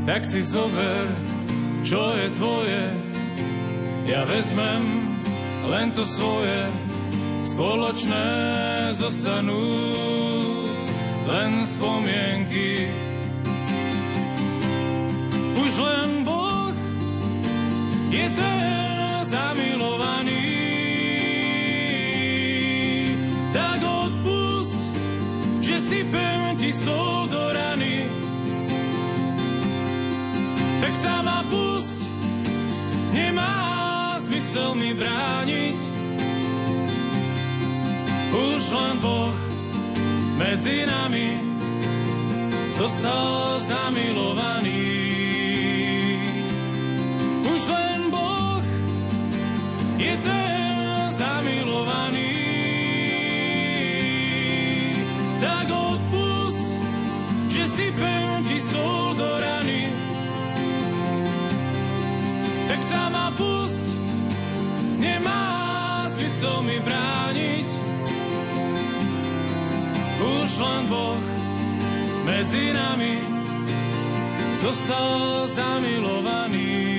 Tak 0.05 0.21
si 0.21 0.45
zober, 0.45 1.09
čo 1.81 2.05
je 2.21 2.27
tvoje, 2.37 2.83
ja 4.13 4.29
vezmem 4.29 4.85
len 5.73 5.89
to 5.97 6.05
svoje, 6.05 6.69
spoločné 7.49 8.29
zostanú 8.93 9.65
len 11.31 11.63
spomienky. 11.63 12.91
Už 15.55 15.73
len 15.79 16.27
Boh 16.27 16.75
je 18.11 18.27
ten 18.35 18.59
zamilovaný. 19.31 20.47
Tak 23.55 23.79
odpust, 23.79 24.75
že 25.63 25.77
si 25.79 26.01
ti 26.59 26.71
sol 26.75 27.31
do 27.31 27.43
rany. 27.55 28.11
Tak 30.83 30.95
sa 30.99 31.23
ma 31.23 31.47
pust, 31.47 32.03
nemá 33.15 34.19
zmysel 34.19 34.75
mi 34.75 34.91
brániť. 34.99 35.79
Už 38.31 38.63
len 38.75 38.97
Boh 38.99 39.40
medzi 40.41 40.87
nami 40.89 41.37
zostal 42.73 43.61
zamilovaný. 43.61 44.90
Len 70.61 70.85
Boh 70.87 71.17
medzi 72.25 72.73
nami 72.73 73.25
zostal 74.61 75.49
zamilovaný. 75.49 76.90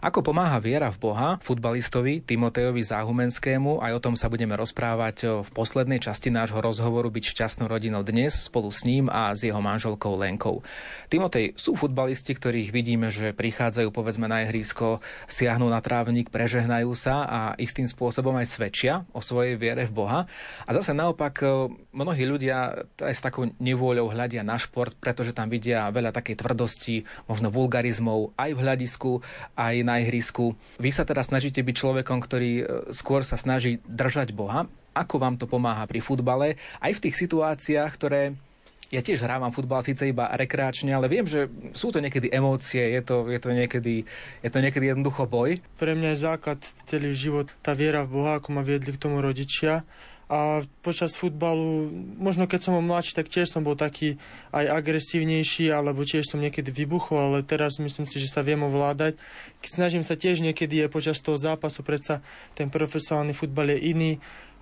Ako 0.00 0.24
pomáha 0.24 0.56
viera 0.64 0.88
v 0.88 1.12
Boha 1.12 1.36
futbalistovi 1.44 2.24
Timotejovi 2.24 2.80
Záhumenskému, 2.80 3.84
aj 3.84 3.92
o 3.92 4.00
tom 4.00 4.14
sa 4.16 4.32
budeme 4.32 4.56
rozprávať 4.56 5.44
v 5.44 5.48
poslednej 5.52 6.00
časti 6.00 6.32
nášho 6.32 6.56
rozhovoru 6.56 7.12
Byť 7.12 7.36
šťastnou 7.36 7.68
rodinou 7.68 8.00
dnes 8.00 8.48
spolu 8.48 8.72
s 8.72 8.88
ním 8.88 9.12
a 9.12 9.36
s 9.36 9.44
jeho 9.44 9.60
manželkou 9.60 10.16
Lenkou. 10.16 10.64
Timotej, 11.12 11.52
sú 11.60 11.76
futbalisti, 11.76 12.32
ktorých 12.32 12.72
vidíme, 12.72 13.12
že 13.12 13.36
prichádzajú 13.36 13.92
povedzme 13.92 14.24
na 14.24 14.40
ihrisko, 14.48 15.04
siahnu 15.28 15.68
na 15.68 15.84
trávnik, 15.84 16.32
prežehnajú 16.32 16.96
sa 16.96 17.28
a 17.28 17.40
istým 17.60 17.84
spôsobom 17.84 18.32
aj 18.40 18.56
svedčia 18.56 19.04
o 19.12 19.20
svojej 19.20 19.60
viere 19.60 19.84
v 19.84 19.92
Boha. 19.92 20.24
A 20.64 20.70
zase 20.72 20.96
naopak 20.96 21.44
mnohí 21.92 22.24
ľudia 22.24 22.88
aj 23.04 23.12
s 23.12 23.20
takou 23.20 23.52
nevôľou 23.60 24.08
hľadia 24.16 24.40
na 24.40 24.56
šport, 24.56 24.96
pretože 24.96 25.36
tam 25.36 25.52
vidia 25.52 25.92
veľa 25.92 26.16
takej 26.16 26.40
tvrdosti, 26.40 27.04
možno 27.28 27.52
vulgarizmov 27.52 28.32
aj 28.40 28.50
v 28.56 28.62
hľadisku, 28.64 29.20
aj 29.60 29.89
na 29.90 29.98
ihrisku. 29.98 30.54
Vy 30.78 30.94
sa 30.94 31.02
teda 31.02 31.26
snažíte 31.26 31.58
byť 31.58 31.74
človekom, 31.74 32.22
ktorý 32.22 32.52
e, 32.62 32.64
skôr 32.94 33.26
sa 33.26 33.34
snaží 33.34 33.82
držať 33.90 34.30
Boha. 34.30 34.70
Ako 34.94 35.18
vám 35.18 35.34
to 35.34 35.50
pomáha 35.50 35.82
pri 35.90 35.98
futbale? 35.98 36.54
Aj 36.78 36.92
v 36.94 37.02
tých 37.02 37.18
situáciách, 37.18 37.90
ktoré 37.98 38.38
ja 38.90 39.06
tiež 39.06 39.22
hrávam 39.22 39.54
futbal 39.54 39.86
síce 39.86 40.10
iba 40.10 40.26
rekreačne, 40.34 40.90
ale 40.90 41.06
viem, 41.06 41.22
že 41.22 41.46
sú 41.78 41.94
to 41.94 42.02
niekedy 42.02 42.26
emócie, 42.26 42.82
je 42.82 43.02
to, 43.06 43.30
je 43.30 43.38
to, 43.38 43.48
niekedy, 43.54 43.94
je 44.42 44.50
to 44.50 44.58
niekedy 44.58 44.90
jednoducho 44.90 45.30
boj. 45.30 45.62
Pre 45.78 45.94
mňa 45.94 46.18
je 46.18 46.24
základ 46.26 46.58
celý 46.90 47.14
život 47.14 47.46
tá 47.62 47.70
viera 47.70 48.02
v 48.02 48.18
Boha, 48.18 48.42
ako 48.42 48.50
ma 48.50 48.66
viedli 48.66 48.90
k 48.90 48.98
tomu 48.98 49.22
rodičia 49.22 49.86
a 50.30 50.62
počas 50.86 51.18
futbalu, 51.18 51.90
možno 52.14 52.46
keď 52.46 52.60
som 52.62 52.78
bol 52.78 52.86
mladší, 52.86 53.18
tak 53.18 53.26
tiež 53.26 53.50
som 53.50 53.66
bol 53.66 53.74
taký 53.74 54.14
aj 54.54 54.78
agresívnejší, 54.78 55.74
alebo 55.74 56.06
tiež 56.06 56.30
som 56.30 56.38
niekedy 56.38 56.70
vybuchol, 56.70 57.18
ale 57.18 57.38
teraz 57.42 57.82
myslím 57.82 58.06
si, 58.06 58.22
že 58.22 58.30
sa 58.30 58.46
viem 58.46 58.62
ovládať. 58.62 59.18
Snažím 59.66 60.06
sa 60.06 60.14
tiež 60.14 60.38
niekedy 60.46 60.86
aj 60.86 60.94
počas 60.94 61.18
toho 61.18 61.34
zápasu, 61.34 61.82
predsa 61.82 62.22
ten 62.54 62.70
profesionálny 62.70 63.34
futbal 63.34 63.74
je 63.74 63.78
iný, 63.90 64.12
e, 64.14 64.18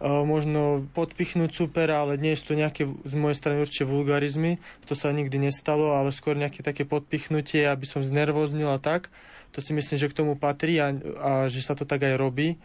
možno 0.09 0.89
podpichnúť 0.97 1.53
supera, 1.53 2.01
ale 2.01 2.17
nie 2.17 2.33
sú 2.33 2.57
to 2.57 2.57
nejaké 2.57 2.89
z 2.89 3.15
mojej 3.21 3.37
strany 3.37 3.61
určite 3.61 3.85
vulgarizmy, 3.85 4.57
to 4.89 4.97
sa 4.97 5.13
nikdy 5.13 5.37
nestalo, 5.37 5.93
ale 5.93 6.17
skôr 6.17 6.33
nejaké 6.33 6.65
také 6.65 6.89
podpichnutie, 6.89 7.69
aby 7.69 7.85
som 7.85 8.01
znervoznil 8.01 8.73
a 8.73 8.81
tak. 8.81 9.13
To 9.53 9.61
si 9.61 9.77
myslím, 9.77 10.01
že 10.01 10.09
k 10.09 10.17
tomu 10.17 10.33
patrí 10.33 10.81
a, 10.81 10.97
a 11.21 11.31
že 11.53 11.61
sa 11.61 11.77
to 11.77 11.85
tak 11.85 12.09
aj 12.09 12.17
robí 12.17 12.57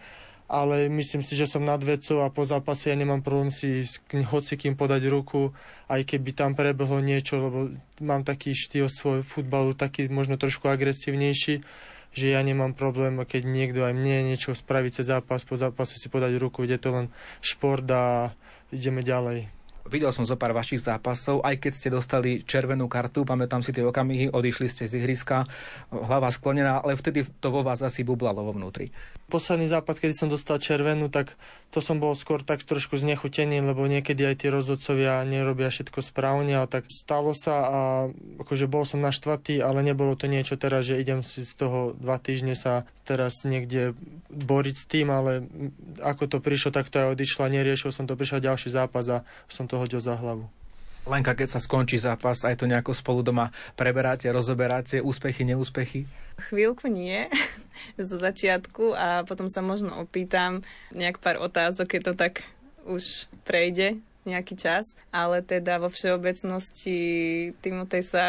ale 0.54 0.86
myslím 0.86 1.26
si, 1.26 1.34
že 1.34 1.50
som 1.50 1.66
nad 1.66 1.82
vecou 1.82 2.22
a 2.22 2.30
po 2.30 2.46
zápase 2.46 2.94
ja 2.94 2.96
nemám 2.96 3.26
problém 3.26 3.50
si 3.50 3.82
s 3.82 3.98
hocikým 4.06 4.78
podať 4.78 5.10
ruku, 5.10 5.50
aj 5.90 6.06
keby 6.06 6.30
tam 6.38 6.54
prebehlo 6.54 7.02
niečo, 7.02 7.42
lebo 7.42 7.74
mám 8.06 8.22
taký 8.22 8.54
štýl 8.54 8.86
svoj 8.86 9.26
futbalu, 9.26 9.74
taký 9.74 10.06
možno 10.14 10.38
trošku 10.38 10.70
agresívnejší, 10.70 11.66
že 12.14 12.26
ja 12.30 12.46
nemám 12.46 12.78
problém, 12.78 13.18
keď 13.26 13.42
niekto 13.50 13.82
aj 13.82 13.98
mne 13.98 14.30
niečo 14.30 14.54
spraví 14.54 14.94
cez 14.94 15.10
zápas, 15.10 15.42
po 15.42 15.58
zápase 15.58 15.98
si 15.98 16.06
podať 16.06 16.38
ruku, 16.38 16.70
ide 16.70 16.78
to 16.78 16.94
len 16.94 17.10
šport 17.42 17.90
a 17.90 18.30
ideme 18.70 19.02
ďalej. 19.02 19.50
Videl 19.84 20.16
som 20.16 20.24
zo 20.24 20.40
pár 20.40 20.56
vašich 20.56 20.80
zápasov, 20.80 21.44
aj 21.44 21.60
keď 21.60 21.74
ste 21.76 21.90
dostali 21.92 22.40
červenú 22.48 22.88
kartu, 22.88 23.28
pamätám 23.28 23.60
si 23.60 23.76
tie 23.76 23.84
okamihy, 23.84 24.32
odišli 24.32 24.72
ste 24.72 24.88
z 24.88 25.04
ihriska, 25.04 25.44
hlava 25.92 26.32
sklonená, 26.32 26.80
ale 26.80 26.96
vtedy 26.96 27.28
to 27.44 27.52
vo 27.52 27.68
vás 27.68 27.84
asi 27.84 28.08
bublalo 28.08 28.48
vo 28.48 28.56
vnútri. 28.56 28.88
Posledný 29.34 29.66
západ, 29.66 29.98
kedy 29.98 30.14
som 30.14 30.30
dostal 30.30 30.62
červenú, 30.62 31.10
tak 31.10 31.34
to 31.74 31.82
som 31.82 31.98
bol 31.98 32.14
skôr 32.14 32.46
tak 32.46 32.62
trošku 32.62 33.02
znechutený, 33.02 33.66
lebo 33.66 33.82
niekedy 33.90 34.30
aj 34.30 34.46
tí 34.46 34.48
rozhodcovia 34.54 35.26
nerobia 35.26 35.74
všetko 35.74 36.06
správne, 36.06 36.62
a 36.62 36.70
tak 36.70 36.86
stalo 36.94 37.34
sa 37.34 37.66
a 37.66 37.80
akože 38.14 38.70
bol 38.70 38.86
som 38.86 39.02
naštvatý, 39.02 39.58
ale 39.66 39.82
nebolo 39.82 40.14
to 40.14 40.30
niečo 40.30 40.54
teraz, 40.54 40.86
že 40.86 41.02
idem 41.02 41.26
si 41.26 41.42
z 41.42 41.54
toho 41.58 41.98
dva 41.98 42.22
týždne 42.22 42.54
sa 42.54 42.86
teraz 43.10 43.42
niekde 43.42 43.98
boriť 44.30 44.76
s 44.78 44.86
tým, 44.86 45.10
ale 45.10 45.50
ako 45.98 46.30
to 46.30 46.38
prišlo, 46.38 46.70
tak 46.70 46.94
to 46.94 47.02
aj 47.02 47.18
odišlo, 47.18 47.50
neriešil 47.50 47.90
som 47.90 48.06
to, 48.06 48.14
prišiel 48.14 48.38
ďalší 48.38 48.70
zápas 48.70 49.10
a 49.10 49.26
som 49.50 49.66
to 49.66 49.82
hodil 49.82 49.98
za 49.98 50.14
hlavu. 50.14 50.46
Lenka, 51.04 51.36
keď 51.36 51.56
sa 51.56 51.60
skončí 51.60 52.00
zápas, 52.00 52.48
aj 52.48 52.64
to 52.64 52.66
nejako 52.66 52.96
spolu 52.96 53.20
doma 53.20 53.52
preberáte, 53.76 54.32
rozoberáte, 54.32 55.04
úspechy, 55.04 55.44
neúspechy? 55.44 56.08
Chvíľku 56.48 56.88
nie, 56.88 57.28
zo 58.00 58.16
začiatku 58.16 58.96
a 58.96 59.28
potom 59.28 59.52
sa 59.52 59.60
možno 59.60 60.00
opýtam 60.00 60.64
nejak 60.96 61.20
pár 61.20 61.44
otázok, 61.44 61.98
keď 61.98 62.02
to 62.08 62.14
tak 62.16 62.34
už 62.88 63.28
prejde 63.44 64.00
nejaký 64.24 64.56
čas, 64.56 64.96
ale 65.12 65.44
teda 65.44 65.84
vo 65.84 65.92
všeobecnosti 65.92 67.00
Timotej 67.60 68.04
sa 68.08 68.26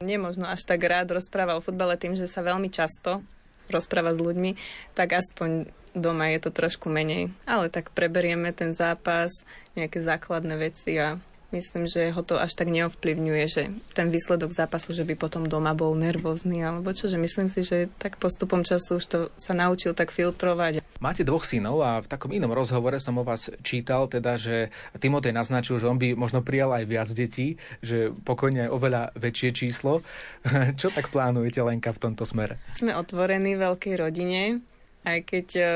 nemožno 0.00 0.48
až 0.48 0.64
tak 0.64 0.84
rád 0.84 1.12
rozpráva 1.16 1.56
o 1.56 1.64
futbale 1.64 1.96
tým, 1.96 2.16
že 2.16 2.28
sa 2.28 2.44
veľmi 2.44 2.68
často 2.68 3.24
rozpráva 3.72 4.12
s 4.12 4.20
ľuďmi, 4.20 4.56
tak 4.92 5.16
aspoň 5.16 5.70
doma 5.94 6.30
je 6.34 6.38
to 6.42 6.50
trošku 6.52 6.90
menej. 6.90 7.30
Ale 7.46 7.70
tak 7.72 7.94
preberieme 7.94 8.50
ten 8.52 8.74
zápas, 8.74 9.30
nejaké 9.78 10.02
základné 10.02 10.54
veci 10.58 10.98
a 10.98 11.18
myslím, 11.50 11.86
že 11.86 12.10
ho 12.14 12.22
to 12.22 12.38
až 12.38 12.54
tak 12.54 12.70
neovplyvňuje, 12.70 13.44
že 13.50 13.62
ten 13.94 14.08
výsledok 14.08 14.54
zápasu, 14.54 14.94
že 14.94 15.06
by 15.06 15.14
potom 15.18 15.46
doma 15.46 15.74
bol 15.74 15.94
nervózny, 15.98 16.62
alebo 16.62 16.94
čo, 16.94 17.10
že 17.10 17.18
myslím 17.18 17.50
si, 17.50 17.66
že 17.66 17.90
tak 17.98 18.16
postupom 18.18 18.62
času 18.62 18.98
už 18.98 19.06
to 19.06 19.18
sa 19.36 19.52
naučil 19.54 19.94
tak 19.94 20.14
filtrovať. 20.14 20.82
Máte 21.00 21.24
dvoch 21.24 21.48
synov 21.48 21.80
a 21.80 22.04
v 22.04 22.10
takom 22.10 22.30
inom 22.30 22.52
rozhovore 22.52 23.00
som 23.00 23.16
o 23.16 23.24
vás 23.24 23.48
čítal, 23.64 24.06
teda, 24.06 24.36
že 24.36 24.68
Timotej 25.00 25.32
naznačil, 25.32 25.80
že 25.80 25.88
on 25.88 25.96
by 25.96 26.12
možno 26.12 26.44
prijal 26.44 26.76
aj 26.76 26.84
viac 26.84 27.08
detí, 27.10 27.56
že 27.80 28.12
pokojne 28.12 28.68
aj 28.68 28.70
oveľa 28.70 29.02
väčšie 29.16 29.50
číslo. 29.56 30.04
čo 30.80 30.92
tak 30.92 31.08
plánujete, 31.08 31.64
Lenka, 31.64 31.96
v 31.96 32.02
tomto 32.10 32.28
smere? 32.28 32.60
Sme 32.76 32.92
otvorení 32.92 33.56
veľkej 33.56 33.94
rodine, 33.96 34.60
aj 35.00 35.18
keď 35.24 35.46
uh, 35.56 35.66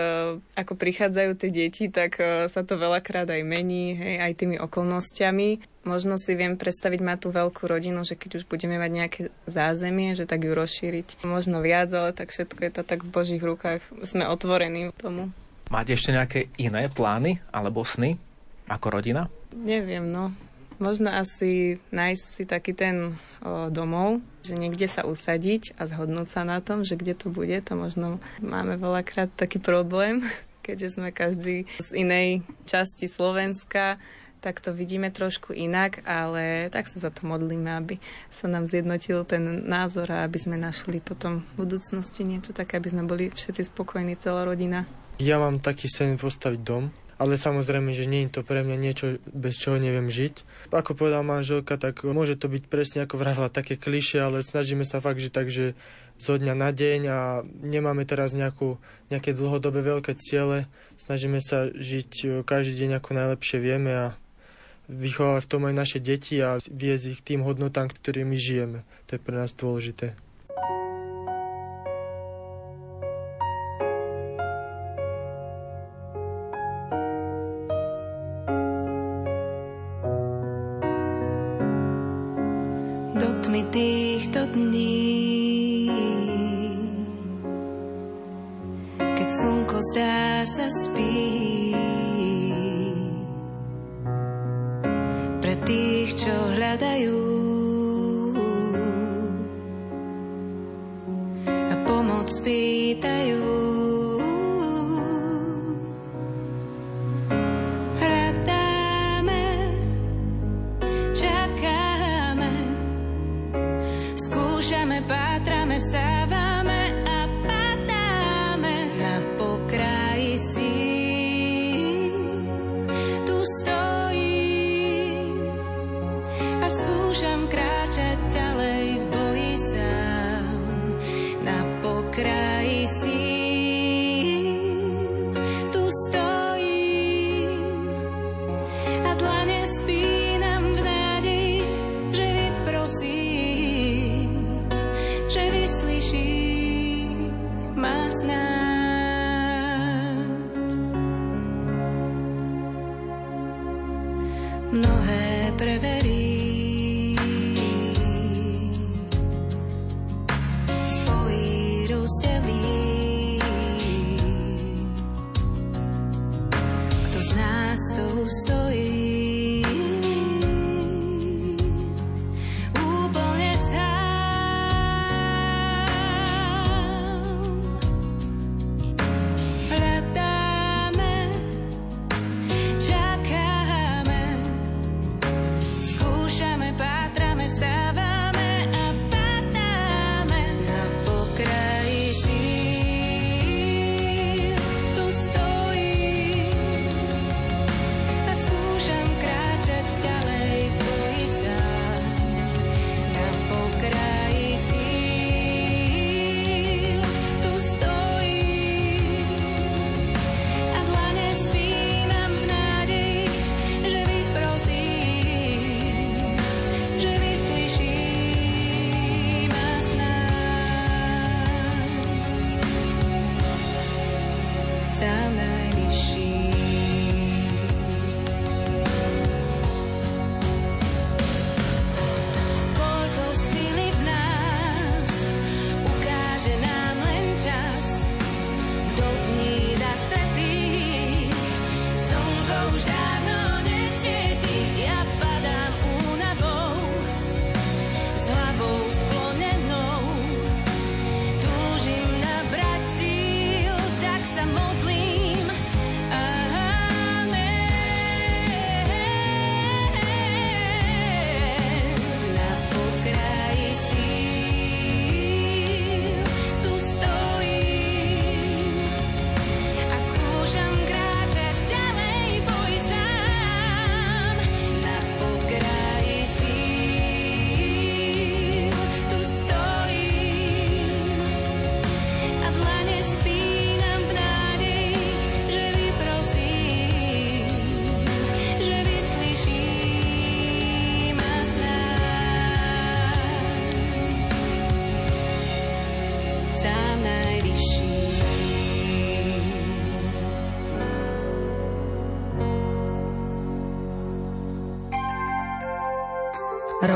ako 0.53 0.77
prichádzajú 0.77 1.31
tie 1.41 1.51
deti, 1.51 1.85
tak 1.89 2.21
uh, 2.21 2.47
sa 2.53 2.61
to 2.61 2.77
veľakrát 2.77 3.29
aj 3.29 3.41
mení, 3.41 3.97
hej, 3.97 4.17
aj 4.21 4.33
tými 4.37 4.57
okolnostiami. 4.61 5.65
Možno 5.85 6.17
si 6.17 6.33
viem 6.33 6.57
predstaviť 6.57 7.01
mať 7.05 7.19
tú 7.25 7.29
veľkú 7.29 7.69
rodinu, 7.69 8.09
že 8.09 8.17
keď 8.17 8.41
už 8.41 8.45
budeme 8.49 8.81
mať 8.81 8.91
nejaké 8.93 9.21
zázemie, 9.45 10.17
že 10.17 10.25
tak 10.25 10.45
ju 10.45 10.53
rozšíriť. 10.57 11.25
Možno 11.29 11.61
viac, 11.61 11.93
ale 11.93 12.17
tak 12.17 12.33
všetko 12.33 12.61
je 12.65 12.73
to 12.73 12.83
tak 12.85 13.05
v 13.05 13.13
Božích 13.13 13.45
rukách. 13.45 13.85
Sme 14.05 14.25
otvorení 14.25 14.93
tomu. 14.97 15.29
Máte 15.69 15.97
ešte 15.97 16.13
nejaké 16.13 16.53
iné 16.57 16.89
plány 16.93 17.41
alebo 17.53 17.85
sny 17.85 18.17
ako 18.69 19.01
rodina? 19.01 19.29
Neviem, 19.53 20.09
no. 20.09 20.33
Možno 20.83 21.11
asi 21.11 21.79
nájsť 21.95 22.25
si 22.25 22.43
taký 22.45 22.75
ten 22.75 23.17
o, 23.41 23.71
domov, 23.71 24.25
že 24.43 24.59
niekde 24.59 24.91
sa 24.91 25.07
usadiť 25.07 25.79
a 25.79 25.87
zhodnúť 25.87 26.29
sa 26.29 26.43
na 26.43 26.59
tom, 26.59 26.83
že 26.83 26.99
kde 26.99 27.15
to 27.15 27.31
bude, 27.31 27.55
to 27.63 27.75
možno 27.79 28.19
máme 28.43 28.75
veľakrát 28.77 29.31
taký 29.35 29.63
problém, 29.63 30.27
keďže 30.67 30.99
sme 30.99 31.15
každý 31.15 31.69
z 31.79 31.89
inej 31.95 32.43
časti 32.67 33.07
Slovenska, 33.07 34.03
tak 34.45 34.61
to 34.61 34.77
vidíme 34.77 35.09
trošku 35.09 35.57
inak, 35.57 36.05
ale 36.05 36.69
tak 36.69 36.85
sa 36.85 37.01
za 37.01 37.09
to 37.09 37.25
modlíme, 37.25 37.81
aby 37.81 37.97
sa 38.29 38.45
nám 38.45 38.69
zjednotil 38.69 39.25
ten 39.25 39.65
názor 39.65 40.13
a 40.13 40.29
aby 40.29 40.37
sme 40.37 40.61
našli 40.61 41.01
potom 41.01 41.41
v 41.57 41.65
budúcnosti 41.65 42.29
niečo 42.29 42.53
také, 42.53 42.77
aby 42.77 42.93
sme 42.93 43.09
boli 43.09 43.33
všetci 43.33 43.73
spokojní, 43.73 44.21
celá 44.21 44.45
rodina. 44.45 44.85
Ja 45.17 45.41
mám 45.41 45.65
taký 45.65 45.89
sen 45.89 46.21
postaviť 46.21 46.61
dom, 46.61 46.93
ale 47.25 47.41
samozrejme, 47.41 47.97
že 47.97 48.05
nie 48.05 48.29
je 48.29 48.37
to 48.37 48.41
pre 48.45 48.61
mňa 48.61 48.77
niečo, 48.77 49.17
bez 49.33 49.57
čoho 49.57 49.81
neviem 49.81 50.13
žiť. 50.13 50.69
Ako 50.69 50.93
povedal 50.93 51.25
manželka, 51.25 51.81
tak 51.81 52.05
môže 52.05 52.37
to 52.37 52.53
byť 52.53 52.69
presne 52.69 53.09
ako 53.09 53.17
vravila 53.17 53.49
také 53.49 53.81
kliše, 53.81 54.21
ale 54.21 54.45
snažíme 54.45 54.85
sa 54.85 55.01
fakt 55.01 55.25
že 55.25 55.73
zo 56.21 56.35
dňa 56.37 56.53
na 56.53 56.69
deň 56.69 57.01
a 57.09 57.19
nemáme 57.65 58.05
teraz 58.05 58.37
nejakú, 58.37 58.77
nejaké 59.09 59.33
dlhodobé 59.33 59.81
veľké 59.81 60.13
ciele. 60.21 60.69
Snažíme 61.01 61.41
sa 61.41 61.73
žiť 61.73 62.11
e, 62.23 62.27
každý 62.45 62.85
deň 62.85 63.01
ako 63.01 63.11
najlepšie 63.17 63.59
vieme 63.59 63.93
a 63.97 64.07
vychovávať 64.87 65.49
v 65.49 65.51
tom 65.51 65.63
aj 65.65 65.75
naše 65.75 65.99
deti 65.99 66.37
a 66.45 66.61
viesť 66.61 67.19
ich 67.19 67.21
tým 67.25 67.41
hodnotám, 67.41 67.89
ktorými 67.89 68.37
žijeme. 68.37 68.85
To 69.09 69.17
je 69.17 69.25
pre 69.25 69.35
nás 69.35 69.57
dôležité. 69.57 70.13
Týchto 83.63 84.51
dní. 84.51 85.87
Keď 88.99 89.29
slnko 89.31 89.79
zdá 89.95 90.43
sa 90.49 90.67
spí, 90.73 91.44